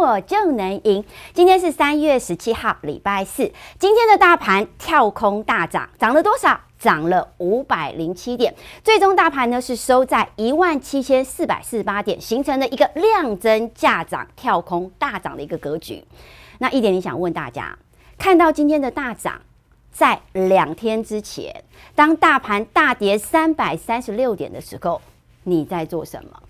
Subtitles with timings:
[0.00, 1.04] 我就能赢。
[1.34, 3.52] 今天是三月十七号，礼拜四。
[3.78, 6.58] 今天的大盘跳空大涨，涨了多少？
[6.78, 16.02] 涨了五百零七点，最终大盘呢是收在一万七千四百四十八点，形成了一个量增价涨、跳空大涨的一个格局。
[16.56, 17.78] 那一点你想问大家，
[18.16, 19.42] 看到今天的大涨，
[19.92, 21.62] 在两天之前，
[21.94, 25.02] 当大盘大跌三百三十六点的时候。
[25.42, 26.42] 你在做什么？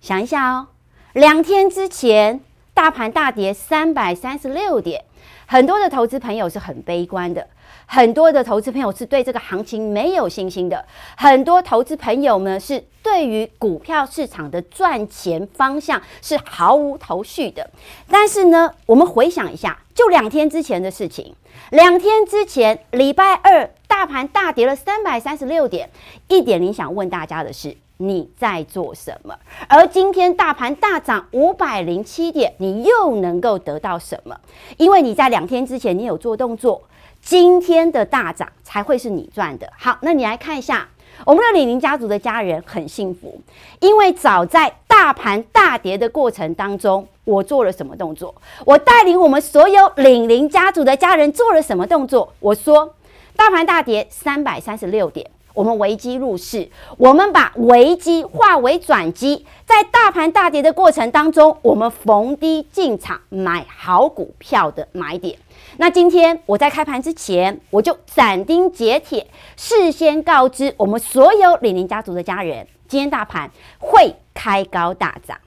[0.00, 0.68] 想一下哦。
[1.16, 2.38] 两天之前，
[2.74, 5.02] 大盘大跌三百三十六点，
[5.46, 7.48] 很多的投资朋友是很悲观的，
[7.86, 10.84] 很多的投资朋友是对这个行情没有信心的，
[11.16, 17.70] 很多投资朋友呢是对于股票市场的赚钱方向是毫无头绪的。
[18.10, 21.34] 但是呢，我们回想一下，就两天之前的事情，
[21.70, 25.88] 两天之前，礼拜二大盘大跌了三百三十六点，
[26.28, 27.74] 一点零想问大家的是。
[27.98, 29.34] 你在做什么？
[29.68, 34.38] 而今天大盘大涨五百零七点，你又能够得到什么？
[34.76, 36.82] 因为你在两天之前你有做动作，
[37.22, 39.72] 今天的大涨才会是你赚的。
[39.78, 40.88] 好，那你来看一下，
[41.24, 43.40] 我们的李宁家族的家人很幸福，
[43.80, 48.34] 因为早在大盘大跌的过程当中，我做了什么动作？
[48.66, 52.32] 我带领我们所有李宁家族的家人做了什么动作？
[52.40, 52.94] 我说，
[53.34, 55.30] 大盘大跌三百三十六点。
[55.56, 56.68] 我们危机入市，
[56.98, 65.38] 我们把危机化为转机，在大盘大跌的过程当中，我们逢低进场买好股票的买点。
[65.78, 69.26] 那今天我在开盘之前，我就斩钉截铁，
[69.56, 75.38] 事先告知我们所有李宁家族的家人，今天大盘会开高大涨。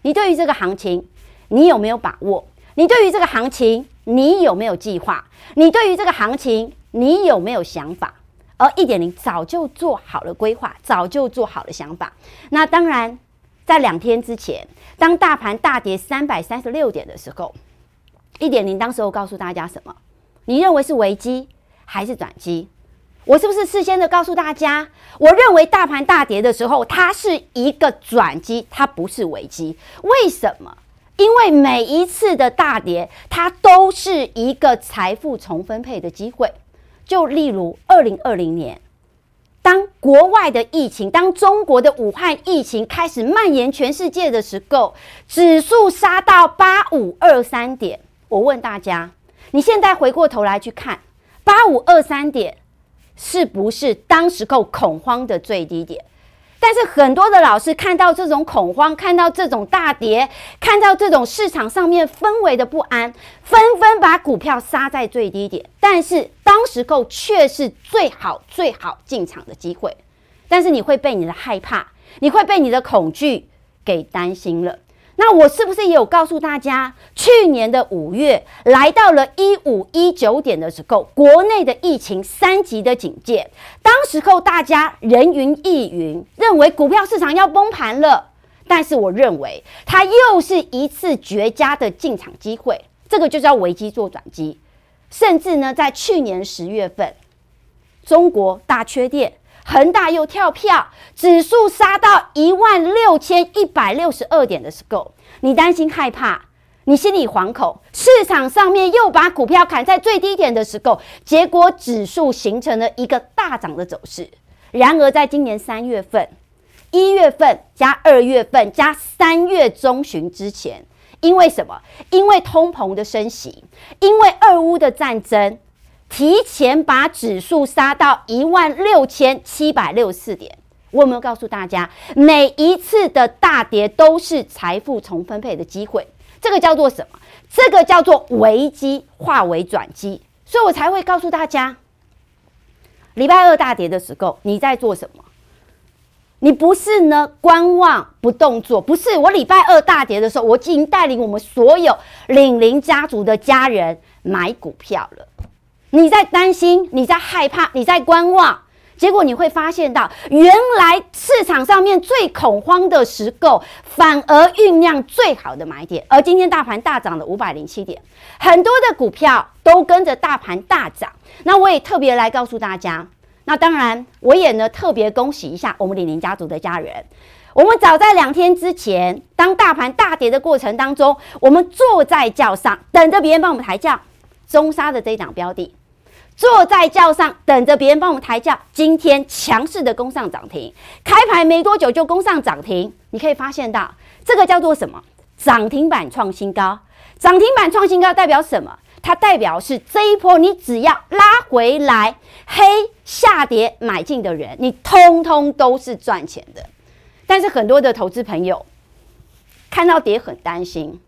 [0.00, 1.06] 你对于这个行情，
[1.48, 2.46] 你有没有把握？
[2.76, 5.22] 你对于这个行情，你有没有计划？
[5.54, 8.14] 你对于这个行情，你有没有想法？
[8.58, 12.12] 而一点零早就做好了规划，早就做好了想法。
[12.50, 13.18] 那当然，
[13.64, 17.54] 在两天之前，当大盘大跌三百三十六点的时候，
[18.38, 19.96] 一点零当时候告诉大家什么？
[20.44, 21.48] 你认为是危机
[21.84, 22.68] 还是转机？
[23.24, 24.88] 我是不是事先的告诉大家？
[25.18, 29.76] 我认为大盘大跌的时候，它是一个转机，它不是危机。
[30.02, 30.78] 为什么？
[31.18, 36.52] 因为每一次的大跌，它都是一个财富重分配的机会。
[37.08, 38.80] 就例如二零二零年，
[39.62, 44.94] 当国外的疫情，当中国的武汉疫情开始蔓延全世界的时候，
[45.26, 47.98] 指数杀到八五二三点。
[48.28, 49.10] 我问大家，
[49.52, 51.00] 你现在回过头来去看，
[51.42, 52.58] 八五二三点
[53.16, 56.04] 是不是当时候恐慌的最低点？
[56.60, 60.28] 但是很多的老师看到这种恐慌，看到这种大跌，
[60.60, 65.64] 看到这种市场上面氛围的不安，纷纷把股票杀在最低点。
[65.78, 69.96] 但是当时购却是最好最好进场的机会。
[70.48, 71.86] 但是你会被你的害怕，
[72.20, 73.48] 你会被你的恐惧
[73.84, 74.78] 给担心了。
[75.20, 83.50] 那我是不是也有告诉大家，去年的五月来到了一五一九点的时候，国内的疫情三级的警戒，
[83.82, 88.30] 当时候大家人云亦云，认为股票市场要崩盘了。
[88.68, 94.56] 但是我认为它又是一次绝佳的进场机会，这个就叫危机做转机。
[95.10, 97.12] 甚至呢，在去年十月份，
[98.04, 99.32] 中国大缺电。
[99.70, 106.40] 恒大又跳票，指数杀到一万六千一百六十二点的时候，你担心害怕，
[106.84, 114.30] 你心里惶恐，市场上面又把股票砍在最低点的时候，结果指数形成了一个大涨的走势。
[114.70, 116.30] 然而，在今年三月份、
[116.90, 120.86] 一月份加二月份加三月中旬之前，
[121.20, 121.78] 因为什么？
[122.08, 123.64] 因为通膨的升息，
[124.00, 125.58] 因为俄乌的战争。
[126.08, 130.58] 提前把指数杀到一万六千七百六十四点，
[130.90, 136.06] 我有没有告诉大家，每一次的大跌都是财富重分配的机会？
[136.40, 137.18] 这个叫做什么？
[137.50, 141.76] 这个叫做危机化为转机，所以我才会告诉大家，
[143.14, 145.22] 礼拜二大跌的时候你在做什么？
[146.40, 151.94] 你不是呢观望不动作，不是我礼拜二大跌的时候，我已经带领我们所有
[152.28, 155.27] 领领家族的家人买股票了。
[155.90, 158.60] 你在担心，你在害怕，你在观望，
[158.96, 166.04] 结果你会发现到，原来市场上面最恐慌的时候，反而酝酿最好的买点。
[166.08, 168.02] 而今天大盘大涨了五百零七点，
[168.38, 171.10] 很多的股票都跟着大盘大涨。
[171.44, 173.06] 那我也特别来告诉大家，
[173.46, 176.92] 那当然我也呢特别恭喜一下我们李宁家族的家人。
[177.54, 183.98] 我们早在两天之前，当大盘大跌的过程当中，我们坐在轿上等着别人帮我们抬轿，
[184.46, 185.74] 中沙的这一档标的。
[186.38, 192.94] 坐在轿上等着别人帮我们抬轿，今天强势的攻上涨停，开盘没多久就攻上涨停。
[193.10, 193.92] 你可以发现到
[194.24, 195.02] 这个叫做什么？
[195.36, 196.78] 涨停板创新高，
[197.18, 198.78] 涨停板创新高代表什么？
[199.02, 202.64] 它代表是这一波你只要拉回来黑
[203.04, 206.64] 下跌买进的人，你通通都是赚钱的。
[207.26, 208.64] 但是很多的投资朋友
[209.68, 211.00] 看到跌很担心。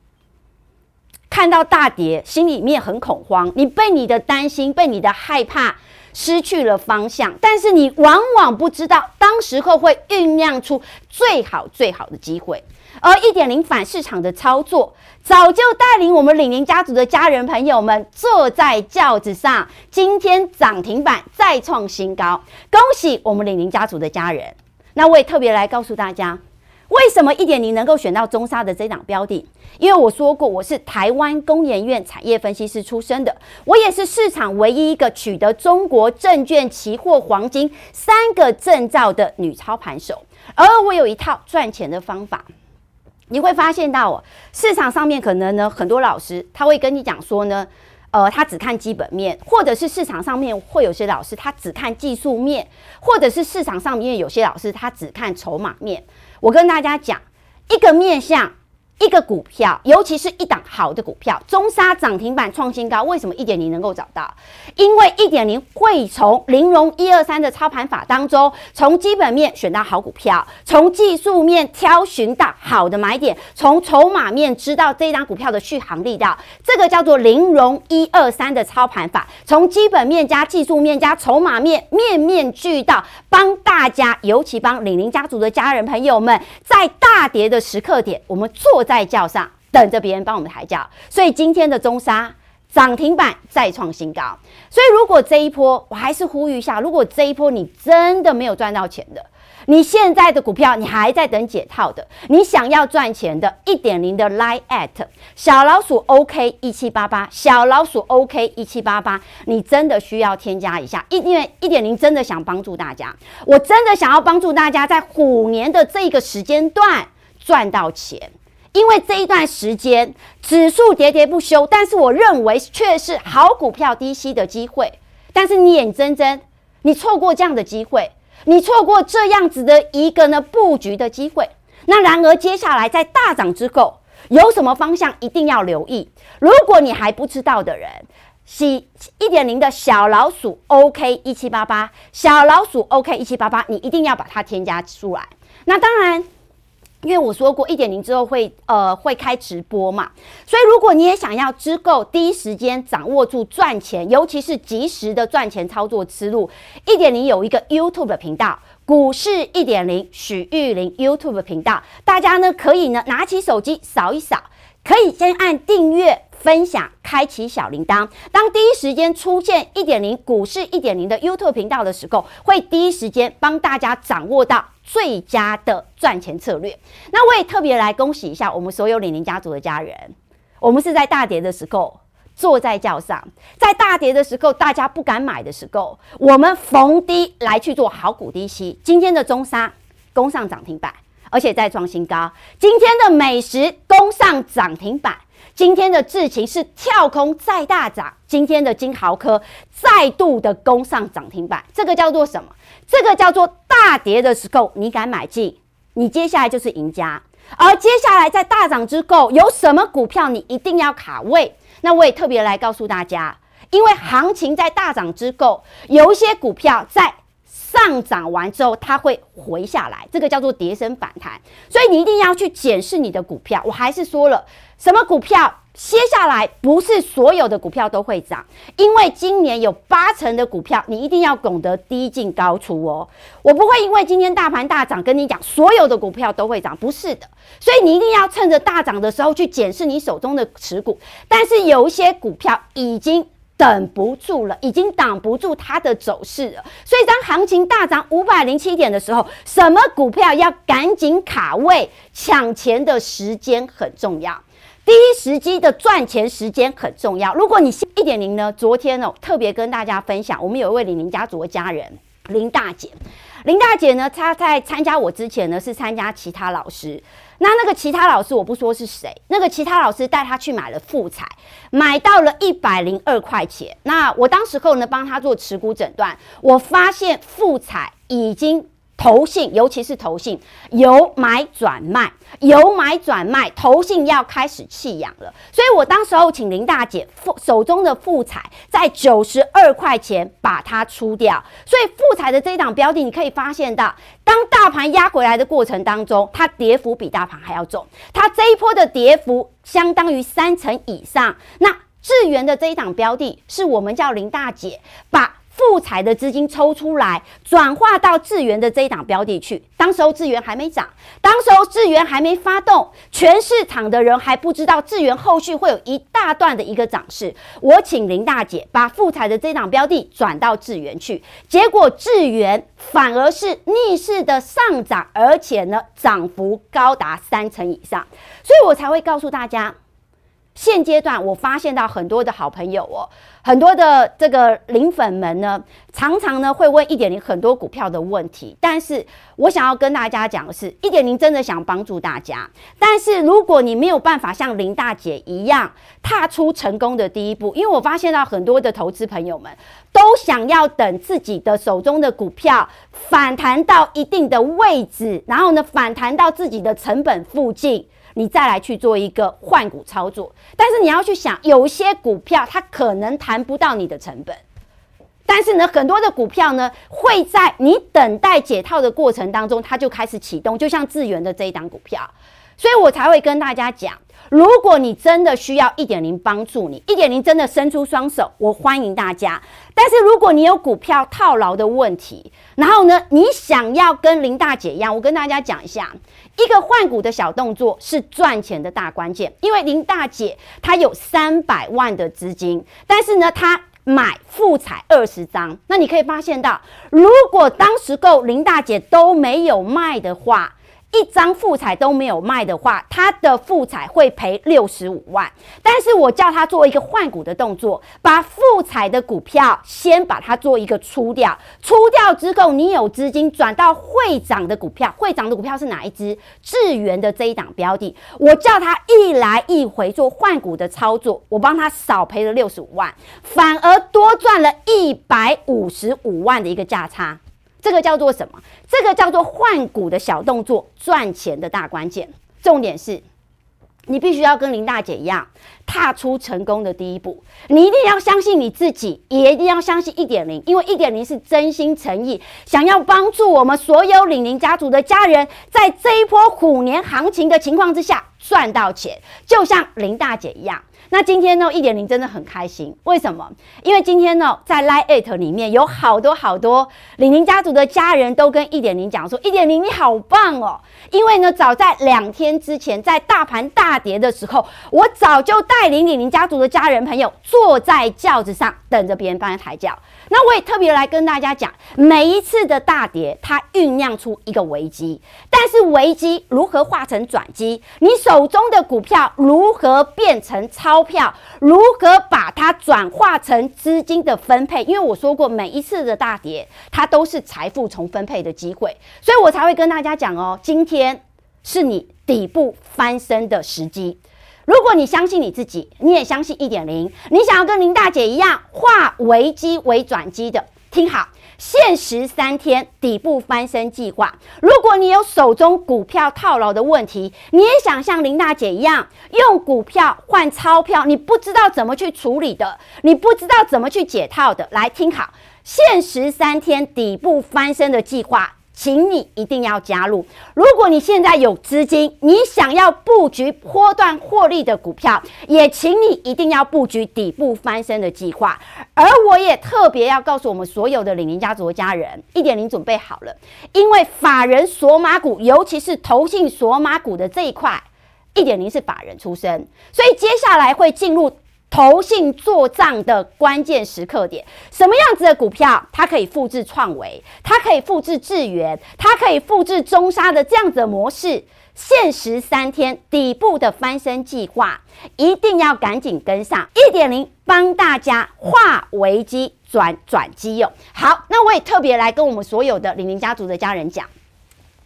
[1.30, 5.76] 看到大跌，心里面很恐慌，你被你的担心、被你的害怕
[6.12, 12.62] 失去了方向，但是你往往不知道，当时候会酝酿出最好最好的机会。
[13.00, 14.92] 而一点零反市场的操作，
[15.22, 24.52] 早就带领我们李宁家族的家人朋友们坐在轿子上，今天涨停板再创新高，恭喜我们李宁家族的家人。
[24.94, 26.36] 那我也特别来告诉大家。
[26.90, 29.44] 为什么一点零能够选到中沙的这档标的？
[29.78, 33.34] 因为我说过，我是台湾工研院产业分析师出身的，
[33.64, 40.22] 我也是市场唯一一个取得中国证券期货黄金三个证照的女操盘手，
[40.54, 42.44] 而我有一套赚钱的方法。
[43.28, 47.64] 你会发现到哦，市场上面可能呢，很多老师他会跟你讲说呢，
[48.12, 52.66] 呃，他只看基本面，或者是市场上面会有些老师他只看技术面，
[53.00, 56.04] 或者是市场上面有些老师他只看筹码面。
[56.40, 57.20] 我跟大家讲，
[57.68, 58.52] 一个面向，
[59.00, 64.32] 一个股票，尤其是一档好的股票，中沙涨停板创新高，为什么一点零能够找到？
[64.76, 92.34] 因为一点零会从零融一二三的操盘法当中，从基本面选到好股票，从技术面挑寻到好的买点，从筹码面知道这一档股票的续航力道，这个叫做零融一二三的操盘法，从基本面加技术面加筹码面，面面俱到，帮大家，尤其帮李宁家族的家人朋友们，在大跌的时刻点，我们做在轿上等着别人帮我们抬轿，所以今天的中沙
[92.72, 94.36] 涨停板再创新高。
[94.68, 99.24] 所以如果这一波，我还是呼吁一下，如果这一波你真的没有赚到钱的，
[99.66, 104.88] 你现在的股票你还在等解套的，你想要赚钱的，一点零的 Line at
[105.36, 113.14] 小老鼠 OK 一七八八，小老鼠 OK 一七八八，你真的需要添加一下，因为一点零真的想帮助大家，
[113.46, 117.06] 我真的想要帮助大家在虎年的这个时间段
[117.38, 118.32] 赚到钱。
[118.72, 124.92] 因为这一段时间指数跌跌不休，但是我认为却是好股票低吸的机会。
[125.32, 126.40] 但是你眼睁睁，
[126.82, 128.12] 你错过这样的机会，
[128.44, 131.50] 你错过这样子的一个呢布局的机会。
[131.86, 136.08] 那然而接下来在大涨之后，有什么方向一定要留意？
[136.38, 137.90] 如果你还不知道的人，
[138.46, 145.22] 是一点零的小老鼠 OK 一七八八，小老鼠 OK 一七八八，你一定要把它添加出来。
[145.64, 146.24] 那当然。
[147.02, 150.10] 因为我说过一点零之后会呃会开直播嘛，
[150.46, 156.50] 所以如果你也想要知够第一时间掌握住赚钱，尤其是即时的赚钱操作思路，
[156.86, 164.36] 一点零有一个 YouTube 的频道，股市一点零许玉玲 YouTube 频道，大家呢可以呢拿起手机扫一扫，
[164.84, 174.62] 可以先按订阅、分享、开启小铃铛，当第一时间出现一点零股市一点零的 YouTube 频道的时候，会第一时间帮大家掌握到。
[174.92, 176.76] 最佳的赚钱策略。
[177.12, 179.94] 那我也特别来恭喜一下我们所有李宁家族的家人。
[180.58, 182.00] 我们是在大跌的时候
[182.34, 183.22] 坐在轿上，
[183.56, 188.76] 在大跌的时候大家不敢买的时候，我们逢低来去做好股低吸。
[188.82, 189.72] 今天的中沙
[190.12, 190.92] 攻上涨停板，
[191.30, 192.32] 而且再创新高。
[192.58, 195.16] 今天的美食攻上涨停板。
[195.54, 202.50] 今天的智勤是跳空再大涨，今天的金豪科再度的攻上涨停板，这个叫做什么？
[202.90, 205.56] 这个叫做大跌的时候你敢买进，
[205.94, 207.22] 你接下来就是赢家。
[207.56, 211.56] 而接下来在大涨之后，有什么股票你一定要卡位？
[211.82, 213.38] 那我也特别来告诉大家，
[213.70, 217.14] 因为行情在大涨之后，有一些股票在
[217.46, 223.62] 上涨完之后它会回下来，这个叫做跌升反弹，所以你一定要去检视你的股票。
[223.64, 224.44] 我还是说了。
[224.78, 228.44] 什么股票接下来不是所有的股票都会涨，
[228.76, 233.08] 因为今年有八成的股票，你一定要懂得低进高出哦。
[233.42, 237.26] 我不会因为今天大盘大涨跟你讲所有的股票都会涨，不是的。
[237.60, 240.98] 所以你一定要趁着大涨的时候去检视你手中的持股，
[241.28, 246.64] 但是有一些股票已经等不住了，已经挡不住它的走势了。
[246.84, 254.34] 所以当行情大涨五百零七点的时候，什么股票要赶紧卡位抢钱的时间很重要，
[254.90, 257.32] 第一时机的赚钱时间很重要。
[257.32, 262.90] 如果你新一点零呢，昨天哦特别跟大家分享，我们有一位李宁家族的家人林大姐，
[263.44, 267.00] 林大姐呢，她在参加我之前呢是参加其他老师。
[267.38, 271.24] 那那个其他老师我不说是谁，那个其他老师带他去买了富采，
[271.70, 273.76] 买到了一百零二块钱。
[273.84, 278.66] 那我当时候呢帮他做持股诊断，我发现富采已经。
[279.00, 280.38] 投信，尤其是投信，
[280.72, 285.32] 由买转卖，由买转卖，投信要开始弃养了。
[285.50, 287.08] 所以我当时候请林大姐
[287.42, 291.42] 手中的富彩在九十二块钱把它出掉。
[291.64, 301.34] 所以富彩的这一档标的，你可以发现到，当大盘压回来的过程当中，它跌幅比大盘还要重，它这一波的跌幅相当于三成以上。
[301.58, 304.78] 那智源的这一档标的，是我们叫林大姐
[305.08, 305.39] 把。
[305.60, 309.62] 富采的资金抽出来，转化到智原的这一档标的去。
[309.76, 310.88] 当时候智原还没涨，
[311.20, 317.34] 当时候智原还没发动，全市场的人还不知道智原后续会有一大段的一个涨势。
[317.60, 328.06] 我请林大姐把富采的这一档标的转到智原去，结果智原反而是逆势的上涨，而且呢涨幅高达三成以上，
[328.42, 329.74] 所以我才会告诉大家。
[330.54, 333.08] 现阶段，我发现到很多的好朋友哦，
[333.42, 338.54] 很多的这个零粉们呢，常常呢会问一点零很多股票的问题。
[338.60, 339.04] 但是
[339.36, 342.50] 我想要跟大家讲的是，一点零真的想帮助大家。
[342.78, 345.70] 但是如果你没有办法像林大姐一样
[346.02, 349.50] 踏出成功的第一步，因为我发现到很多的投资朋友们
[349.92, 357.86] 都想要等自己的手中的股票反弹到一定的位置，然后呢反弹到自己的成本附近。
[358.14, 364.36] 你再来去做一个换股操作，但是你要去想，有一些股票它可能谈不到你的成本，
[365.24, 372.08] 但是呢，很多的股票呢会在你等待解套的过程当中，它就开始启动，就像智源的这一档股票，
[372.60, 373.94] 所以我才会跟大家讲。
[374.28, 379.40] 如果你真的需要一点零帮助你，一点零真的伸出双手，我欢迎大家。
[379.74, 385.90] 但是如果你有股票套牢的问题，然后呢，你想要跟林大姐一样，我跟大家讲一下，
[386.36, 389.32] 一个换股的小动作是赚钱的大关键。
[389.40, 400.54] 因为林大姐她有三百万的资金，但是呢，她买富彩二十张，那你可以发现到，如果当时够林大姐都没有卖的话。
[400.92, 405.30] 一张富采都没有卖的话，他的富采会赔六十五万。
[405.62, 416.18] 但是我叫他做一个换股的动作，把富采的股票先把它做一个出掉，出掉之后，你有资金转到会涨的股票，会涨的股票是哪一支？
[416.42, 422.92] 智源的这一档标的，我叫他一来一回做换股的操作，我帮他少赔了六十五万，
[423.22, 427.18] 反而多赚了一百五十五万的一个价差。
[427.60, 428.40] 这个叫做什么？
[428.68, 432.08] 这个叫做换股的小动作，赚钱的大关键。
[432.42, 433.02] 重点是，
[433.86, 435.26] 你必须要跟林大姐一样，
[435.66, 437.22] 踏出成功的第一步。
[437.48, 450.62] 你一定要相信你自己，也一定要相信一点零，因为一点零是真心诚意，想要帮助我们所有李宁家族的家人，在这一波虎年行情的情况之下赚到钱，就像林大姐一样。
[450.92, 452.76] 那今天呢，一点零真的很开心。
[452.82, 453.30] 为什么？
[453.62, 469.78] 因为今天呢，在 Line@ 里面有好多好多李宁家族的家人都跟一点零讲说：“一点零你好棒哦！”因为呢，早在两天之前，在大盘大跌的时候，我早就带领李宁家族的家人朋友坐在轿子上，等着别人帮他抬轿。
[470.08, 477.62] 那我也特别来跟大家讲，每一次的大跌，它酝酿出一个危机，但是危机如何化成转机？
[477.78, 481.12] 你手中的股票如何变成超钞票？
[481.40, 484.62] 如何把它转化成资金的分配？
[484.64, 491.02] 因为我说过，每一次的大跌，它都是财富重分配的机会，所以我才会跟大家讲哦，今天
[491.42, 493.98] 是你底部翻身的时机。
[494.46, 504.14] 如果你相信你自己，你也相信一点零，你想要跟林大姐一样化危机为转机的，听好，限时三天底部翻身计划。
[504.40, 515.12] 如果你有手中股票套牢的问题，你也想像林大姐一样用股票换钞票，你不知道怎么去处理的，你不知道怎么去解套的，来听好，
[515.42, 518.36] 限时三天底部翻身的计划。
[518.52, 520.04] 请你一定要加入。
[520.34, 528.38] 如果你现在有资金，你想要布局波段获利的股票，也请你一定要布局底部翻身的计划。
[528.74, 533.16] 而我也特别要告诉我们所有的李宁家族的家人，一点零准备好了，
[533.52, 537.62] 因为法人索马股，尤其是投信索马股的这一块，
[538.14, 541.10] 一点零是法人出身，所以接下来会进入。
[541.50, 544.24] 投信做账的关键时刻点。
[544.50, 551.24] 什么样子的股票，它可以复制创维，它可以复制智源，它可以复制中沙的这样子的模式。
[551.52, 554.58] 限时三天底部的翻身计划，
[554.96, 560.50] 一定要赶紧跟上一点零，帮大家化危机转转机用。
[560.72, 563.84] 好，那我也特别来跟我们所有的李宁家族的家人讲，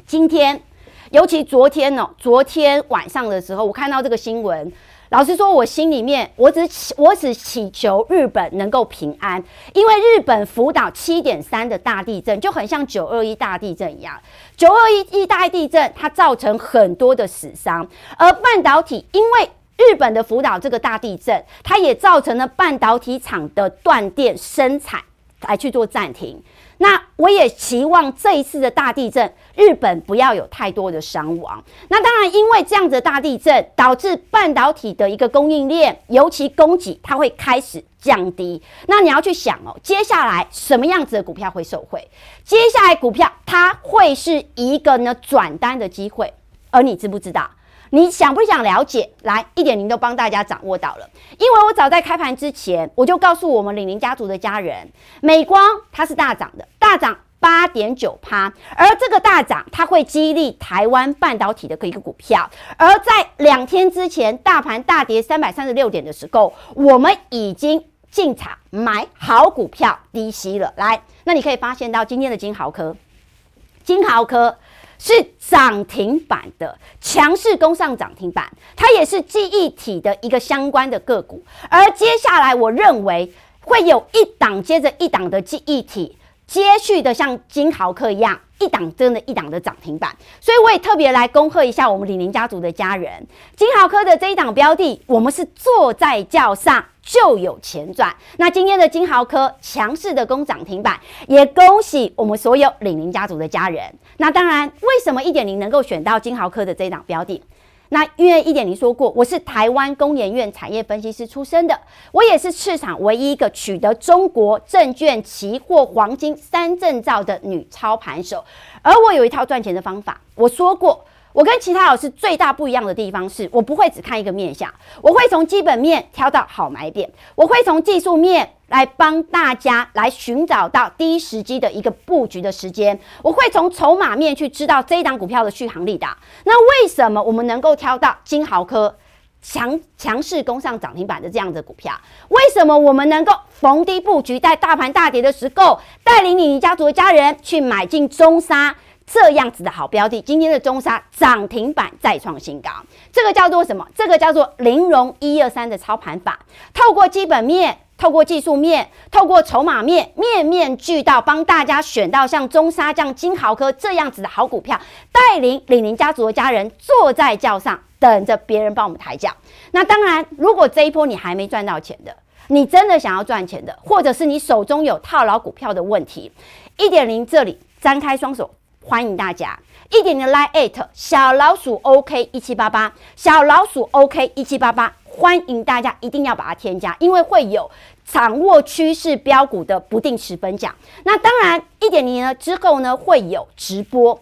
[0.07, 0.63] 今天，
[1.11, 4.71] 尤其昨天哦，昨天晚上的时候，我看到这个新闻。
[5.11, 6.61] 老实说，我心里面我只
[6.97, 9.43] 我只祈求日本能够平安，
[9.73, 14.19] 因为日本福岛七点三的大地震就很像九二一大地震一样。
[14.57, 25.01] 九二一大地震它造成很多的死伤，而半导体因为日本的福岛这个大地震，它也造成了半导体厂的断电生产
[25.49, 26.43] 来去做暂停。
[26.79, 31.63] 那我也期望这一次的大地震，日本不要有太多的伤亡。
[31.89, 38.61] 那当然，因为这样子的大地震，导致半导体的一个供应链，尤其供给，它会开始降低。
[38.89, 42.09] 那你要去想哦，接下来什么样子的股票会受惠？
[42.43, 46.35] 接下来股票它会是一个呢转单的机会，
[46.71, 47.49] 而你知不知道？
[47.95, 49.09] 你想不想了解？
[49.23, 51.09] 来，一点零都帮大家掌握到了，
[51.39, 70.75] 因为我早在开盘之前，我就告诉我们领领家族的家人，美光它是大涨的，大涨八点九趴，而这个大涨它会激励台湾半导体的一个股票，而在两天之前，大盘大跌三百三十六点的时候，我们已经进场买好股票低吸了。
[70.77, 72.97] 来，那你可以发现到今天的金豪科，
[73.85, 74.59] 金豪科。
[74.99, 81.43] 是涨停板的强势攻上涨停板，它也是记忆体的一个相关的个股。
[81.69, 90.15] 而接下来，我认为会有一档接着一档的记忆体，接续的像金豪科一样，一档真的一档的涨停板。
[90.41, 96.85] 所以我也特别来恭贺一下我们李宁家族的家人，金豪科的这一档标的，我们是坐在轿上。
[97.05, 98.15] 就有钱赚。
[98.39, 103.83] 那今天的金豪科强势的攻涨停板，也恭喜我们所有领领家族的家人。
[104.17, 107.43] 那当然，为什么一点零能够选到金豪科的这档标的？
[107.91, 111.79] 那因为一点零说过，我是台湾工研院产业分析师出身的，
[112.11, 118.43] 我也是市场唯一一个取得中国证券、期货、黄金三证照的女操盘手。
[118.83, 121.05] 而我有一套赚钱的方法，我说过。
[121.35, 136.07] 我跟其他老师最大不一样的地方是，我不会只看一个面向，我会从基本面挑到好买点，我会从技术面来帮大家来寻找到第一时机的一个布局的时间，我会从筹码面去知道这一档股票的续航力的。
[136.45, 138.97] 那为什么我们能够挑到金豪科
[139.43, 141.93] 强强势攻上涨停板的这样的股票？
[142.29, 148.77] 为什么我们能够逢低布局，在大盘大跌的时候，带领你家族的家人去买进中沙？
[149.07, 152.71] 这样子的好标的，今天的中沙涨停板再创新高，
[153.13, 153.87] 这个叫做什么？
[153.95, 156.39] 这个叫做零融一二三的操盘法，
[156.73, 164.81] 透过基本面，透过技术面，透过筹码面，面面俱到，帮大家选到像中砂、像金豪科这样子的好股票，
[165.13, 169.31] 带领李宁家族的家人坐在轿上，等着别人帮我们抬轿。
[169.73, 172.17] 那当然，如果这一波你还没赚到钱的，
[172.49, 176.33] 你真的想要赚钱的，或者是你手中有套牢股票的问题，
[176.79, 178.51] 一点零这里张开双手。
[178.87, 179.59] 欢迎大家
[179.91, 187.71] 一点的 Line at 小老鼠 OK 一七八八，小老鼠 OK 一七八八，欢迎大家一定要把它添加，因为会有
[188.05, 190.75] 掌握趋势标股的不定时分享。
[191.05, 194.21] 那当然一点零呢之后呢会有直播。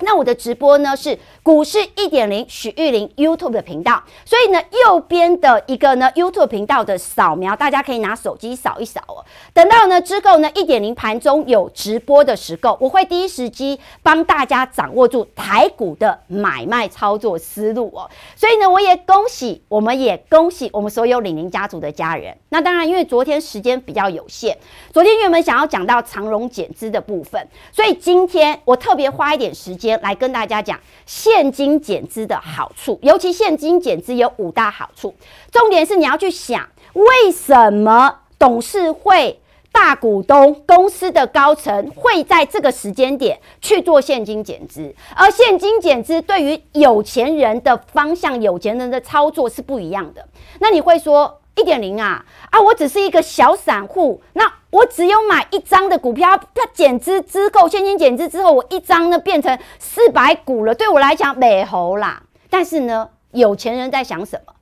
[0.00, 9.24] 那我的直播呢是股市一点零许玉玲 YouTube 的频道，所以呢右边的一个呢 YouTube 频道的扫描，大家可以拿手机扫一扫哦。
[9.54, 18.10] 等到呢之后呢一点零盘中有直播的时候，我会第一时机帮大家掌握住台股的买卖操作思路哦。
[18.34, 22.36] 所以呢我也恭喜，我们也恭喜我们所有领领家族的家人。
[22.50, 24.58] 那当然因为昨天时间比较有限，
[24.92, 29.85] 昨天原本想要讲到长荣减资的部分，所以今天我特别花一点时间。
[29.98, 35.14] 来跟大家讲现金减资的好处，尤其现金减资有五大好处。
[35.52, 39.38] 重点是你要去想，为什么董事会、
[39.70, 44.94] 大股东、公司的高层会在这个时间点去做现金减资？
[45.14, 50.26] 而现金减资对于有钱人的方向、有钱人的操作是不一样的。
[50.60, 51.42] 那你会说？
[51.58, 52.60] 一点零啊啊！
[52.60, 54.44] 我只是一个小散户，那
[54.76, 60.74] 我只有买一张的股票，它减资之后，现金减资之后，我一张呢变成四百股了。
[60.74, 62.22] 对我来讲，美猴啦。
[62.50, 64.52] 但是呢，有钱人在想什么？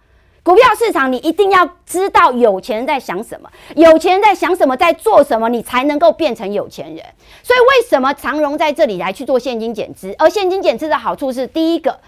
[0.44, 7.05] 股票市场你一定要知道有钱人在想什么，有钱人在想什么，在做什么，你才能够变成有钱人。
[7.42, 10.14] 所以为什么长荣在这里来去做现金减资？
[10.18, 11.98] 而现金减资的好处是，第一个。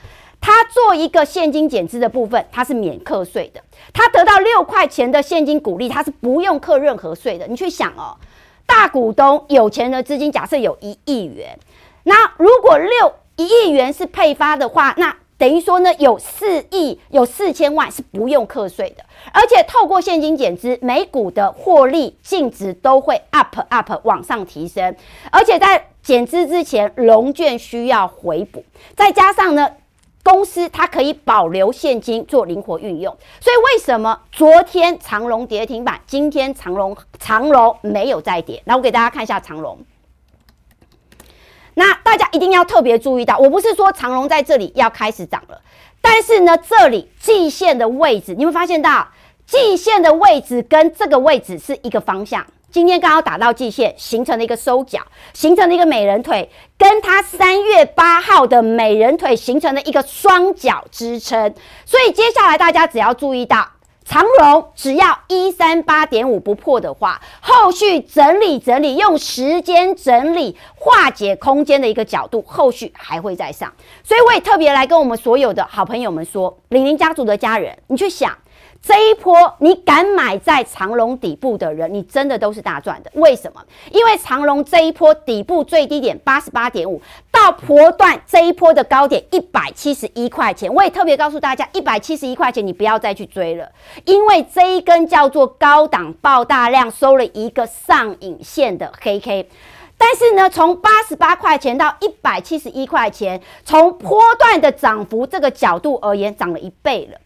[0.41, 3.61] 他做一个现金减资的部分，他是免课税的。
[3.93, 7.47] 他得到六块钱的现金股利，他是不用课任何税的。
[7.47, 8.17] 你去想哦，
[8.65, 11.59] 大股东有钱的资金，假设有一亿元，
[12.05, 24.97] 那如果六一亿元是配发的话，那等于说呢，有四亿有四千万是不用课税的，而且透过现金减资，每股的获利净值都会 up up 往上提升，
[25.31, 28.65] 而且在减资之前，融券需要回补，
[28.97, 29.71] 再加上呢，
[30.27, 38.61] 公司它可以保留现金做灵活运用，所以为什么昨天长隆跌停板，今天长隆长隆没有再跌？
[38.65, 39.79] 那我给大家看一下长隆。
[41.75, 45.61] 那大家一定要特别注意到，我不是说长隆在这里要开始涨了，
[46.01, 49.07] 但是呢，这里季线的位置，你会发现到
[49.47, 52.45] 季线的位置跟这个位置是一个方向。
[52.77, 55.01] 今天刚好打到季线，形成了一个收脚，
[55.33, 61.55] 形成了一个美人腿，跟它三月八号的美人腿形成了一个双脚支撑。
[61.87, 63.67] 所以接下来大家只要注意到。
[64.05, 73.73] 长荣只要一三八点五不破的话，后续整理整理，用时间整理化解空间的一个角度，后续还会再上。
[74.05, 78.37] 所以我也特别来跟我们所有的好朋友们说，李林家族的家人，你去想。
[78.87, 83.11] 这一波你敢买在长龙底部的人，你真的都是大赚的。
[83.15, 83.61] 为什么？
[83.91, 93.69] 因为长龙这一波底部最低点八十八点五，到波段这一波的高点一百七十一块钱，我也特别告诉大家，一百七十一块钱你不要再去追了，
[94.05, 99.49] 因为这一根叫做高档爆大量，收了一个上影线的黑 K。
[99.99, 107.19] 但是呢，从八十八块钱到一百七十一块钱，从波段的涨幅这个角度而言，涨了一倍了。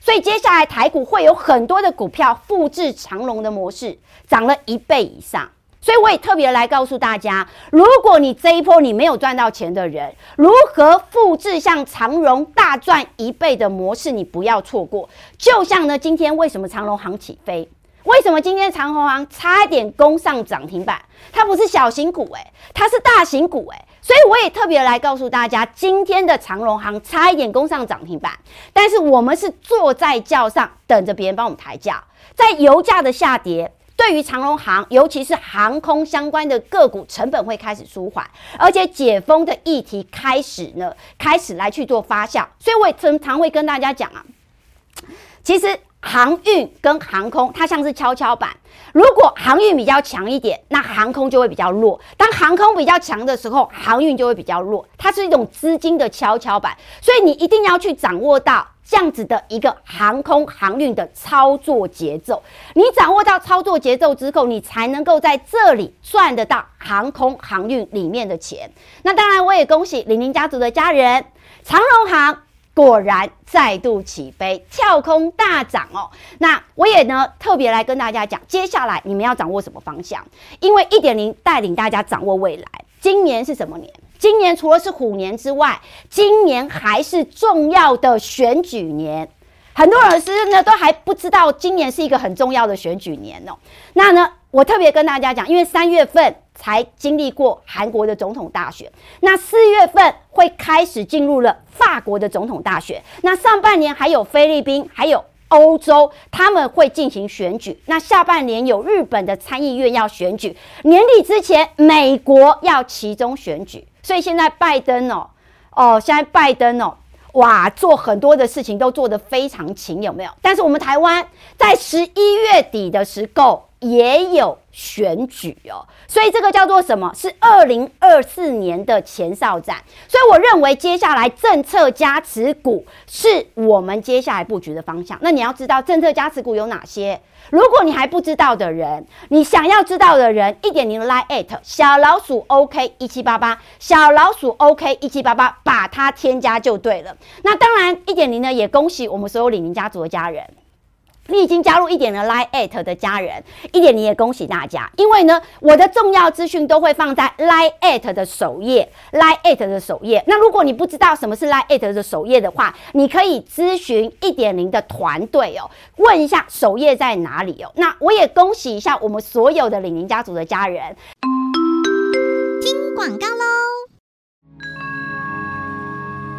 [0.00, 5.48] 所以接下来台股会有很多的股票复制长荣的模式，涨了一倍以上。
[5.80, 15.08] 所以我也特别来告诉大家，如果你这一波你没有赚到钱的人，如何复制像长荣大赚一倍的模式，你不要错过。
[15.38, 17.68] 就像呢，今天为什么长荣行起飞？
[18.04, 21.00] 为什么今天长荣行差一点攻上涨停板？
[21.32, 28.32] 它不是小型股诶、它是大型股诶、所以我也特别来告诉大家，今天的长荣航差一点攻上涨停板，
[28.72, 32.02] 但是我们是坐在轿上等着别人帮我们抬轿。
[32.34, 38.26] 在油价的下跌，对于长荣航，尤其是航空相关的个股，成本会开始舒缓，
[38.58, 42.46] 而且解封的议题开始呢，开始来去做发酵。
[42.58, 44.24] 所以我也常常会跟大家讲啊，
[45.42, 45.78] 其实。
[46.00, 48.50] 航运跟航空，它像是跷跷板。
[48.92, 54.86] 如果航运比较强一点，那航空就会比较弱；当航空比较强的时候，航运就会比较弱。
[54.96, 62.42] 它是一种资金的跷跷板，所以你一定要去掌握到这样子的一个航空航运的操作节奏。
[62.74, 68.70] 你掌握到操作节奏之后，你才能够在这里赚得到航空航运里面的钱。
[69.02, 71.26] 那当然，我也恭喜玲玲家族的家人，
[71.64, 72.42] 长荣航。
[72.78, 76.08] 果然再度起飞，跳空大涨哦。
[76.38, 80.24] 那我也呢特别来跟大家讲，接下来你们要掌握什么方向？
[80.60, 82.64] 因为一点零带领大家掌握未来。
[83.00, 83.92] 今年是什么年？
[84.16, 89.28] 今年除了是虎年之外，今年还是重要的选举年。
[89.78, 93.56] 很多老师呢都还不知道，今年是一个很重要的选举年哦。
[93.92, 96.34] 那呢，我特别跟大家讲，因为三月份。
[96.60, 115.30] 才经历过韩国的总统大选，那四月份会开始进入了法国的总统大选，那上半年还有菲律宾，还有欧洲，他们会进行选举，那下半年有日本的参议院要选举，年底之前美国要其中选举，所以现在拜登哦，
[115.70, 116.96] 哦，现在拜登哦，
[117.34, 120.30] 哇，做很多的事情都做得非常勤，有没有？
[120.42, 123.67] 但是我们台湾在十一月底的时候。
[123.80, 127.12] 也有选举哦，所以这个叫做什么？
[127.14, 129.76] 是二零二四年的前哨战。
[130.08, 135.18] 所以我认为接下来政策加持股是我们接下来布局的方向。
[135.20, 137.20] 那你要知道政策加持股有哪些？
[137.50, 147.16] 如果你还不知道的人，你想要知道的人，一点零 line@ 小老鼠 OK 一七八八，小老鼠 OK 一七八八，把它添加就对了。
[147.42, 150.44] 那当然，一点零呢，也恭喜我们所有李宁家族的家人。
[151.30, 160.24] 你已经加入一点零 Line@ 的家人，一点零也恭喜大家，因为呢，我的重要资讯都会放在 Line@ 的首页，Line@ 的首页。
[160.26, 167.70] 那如果你不知道什么是 Line@ 的首页的话，你可以咨询一点零的团队哦，问一下首页在哪里哦。
[167.76, 170.96] 那我也恭喜一下我们所有的李宁家族的家人。
[172.62, 173.44] 听广告喽！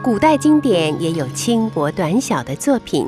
[0.04, 3.08] 古代经典也有轻薄短小的作品。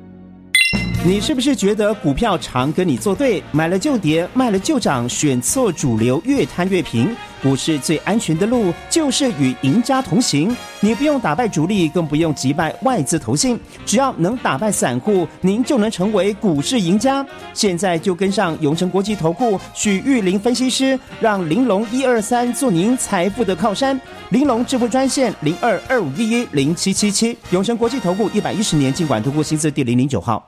[1.03, 7.15] 你是不是觉得股票常跟你作对，买了就跌，卖了就涨，选错主流，越贪越平？
[7.41, 10.55] 股市最安全的路就是与赢家同行。
[10.79, 17.25] 你不用打败主力，更不用击败外资投信，只要能打败散户，您就能成为股市赢家。
[17.51, 23.99] 现在就跟上永诚国际投顾许玉玲分析师，让玲珑一二三做您财富的靠山。
[24.29, 27.35] 玲珑致富专线零二二五一一零七七七。
[27.49, 30.47] 永诚国际投顾一百一十年金管投顾新字第零零九号。